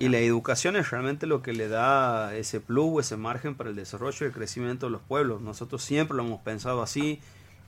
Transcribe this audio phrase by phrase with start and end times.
[0.00, 3.74] Y la educación es realmente lo que le da ese plus, ese margen para el
[3.74, 5.40] desarrollo y el crecimiento de los pueblos.
[5.40, 7.18] Nosotros siempre lo hemos pensado así.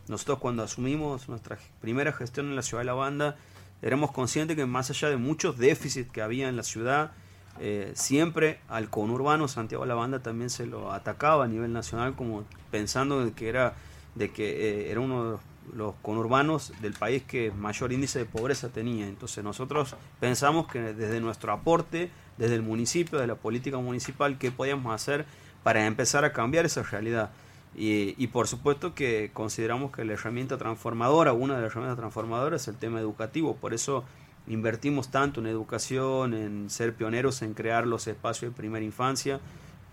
[0.06, 3.36] Nosotros cuando asumimos nuestra primera gestión en la ciudad de La Banda,
[3.82, 7.10] éramos conscientes que más allá de muchos déficits que había en la ciudad,
[7.58, 12.14] eh, siempre al conurbano Santiago de la Banda también se lo atacaba a nivel nacional
[12.14, 13.74] como pensando de que era,
[14.14, 15.40] de que, eh, era uno de los
[15.74, 19.06] los conurbanos del país que mayor índice de pobreza tenía.
[19.06, 24.50] Entonces nosotros pensamos que desde nuestro aporte, desde el municipio, de la política municipal, qué
[24.50, 25.26] podíamos hacer
[25.62, 27.30] para empezar a cambiar esa realidad.
[27.74, 32.68] Y, por supuesto que consideramos que la herramienta transformadora, una de las herramientas transformadoras es
[32.68, 33.56] el tema educativo.
[33.56, 34.04] Por eso
[34.48, 39.40] invertimos tanto en educación, en ser pioneros en crear los espacios de primera infancia,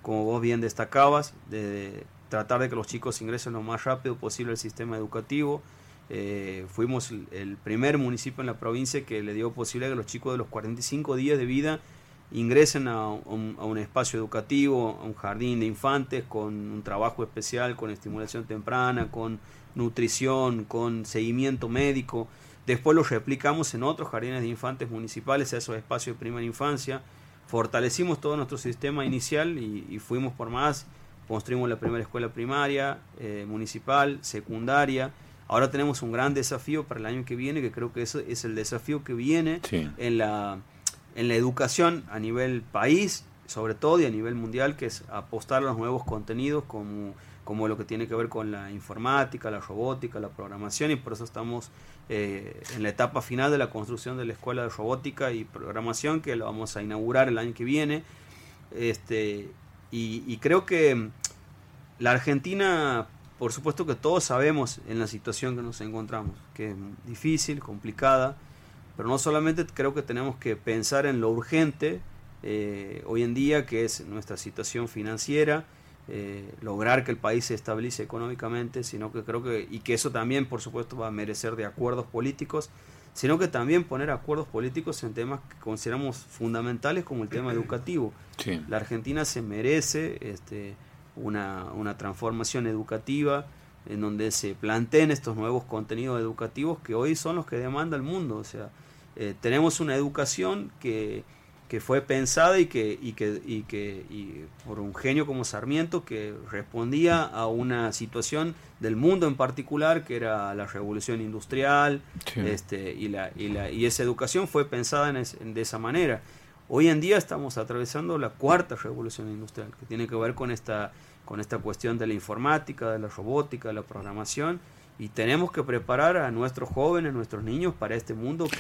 [0.01, 4.51] como vos bien destacabas, de tratar de que los chicos ingresen lo más rápido posible
[4.51, 5.61] al sistema educativo.
[6.09, 10.33] Eh, fuimos el primer municipio en la provincia que le dio posibilidad que los chicos
[10.33, 11.79] de los 45 días de vida
[12.31, 17.89] ingresen a un, espacio educativo, a un jardín de infantes con un trabajo especial, con
[17.89, 19.39] estimulación temprana, con
[19.75, 22.27] nutrición, con seguimiento médico.
[22.65, 27.01] Después lo replicamos en otros jardines de infantes municipales, a esos espacios de primera infancia.
[27.47, 30.85] Fortalecimos todo nuestro sistema inicial y fuimos por más
[31.27, 35.11] construimos la primera escuela primaria, eh, municipal, secundaria.
[35.47, 38.45] Ahora tenemos un gran desafío para el año que viene, que creo que eso es
[38.45, 40.59] el desafío que viene en, la,
[41.15, 45.59] en la educación a nivel país, sobre todo, y a nivel mundial, que es apostar
[45.59, 47.13] a los nuevos contenidos como,
[47.45, 51.13] como lo que tiene que ver con la informática, la robótica, la programación, y por
[51.13, 51.71] eso estamos
[52.09, 56.21] eh, en la etapa final de la construcción de la escuela de robótica y programación,
[56.21, 58.03] que lo vamos a inaugurar el año que viene.
[58.75, 59.49] Este,
[59.91, 61.09] y, creo que
[61.99, 63.07] la Argentina,
[63.39, 68.37] por supuesto que todos sabemos en la situación que nos encontramos, que es difícil, complicada,
[68.95, 72.01] pero no solamente creo que tenemos que pensar en lo urgente
[72.43, 75.65] eh, hoy en día, que es nuestra situación financiera,
[76.09, 80.11] eh, lograr que el país se estabilice económicamente, sino que creo que, y que eso
[80.11, 82.69] también, por supuesto, va a merecer de acuerdos políticos,
[83.17, 88.13] sino que también poner acuerdos políticos en temas que consideramos fundamentales como el tema educativo.
[88.67, 90.75] La Argentina se merece este,
[91.15, 93.47] una, una, transformación educativa
[93.87, 98.03] en donde se planteen estos nuevos contenidos educativos que hoy son los que demanda el
[98.03, 98.37] mundo.
[98.37, 98.69] O sea,
[99.15, 101.23] eh, tenemos una educación que
[101.67, 106.05] que fue pensada y que, y que, y que y por un genio como Sarmiento
[106.05, 112.01] que respondía a una situación del mundo en particular que era la revolución industrial
[112.35, 116.21] este, y, la, y, la, y esa educación fue pensada en de esa manera.
[116.69, 120.91] Hoy en día estamos atravesando la cuarta revolución industrial que tiene que ver con esta,
[121.25, 124.59] con esta cuestión de la informática, de la robótica, de la programación
[124.99, 128.55] y tenemos que preparar a nuestros jóvenes, nuestros niños para este mundo que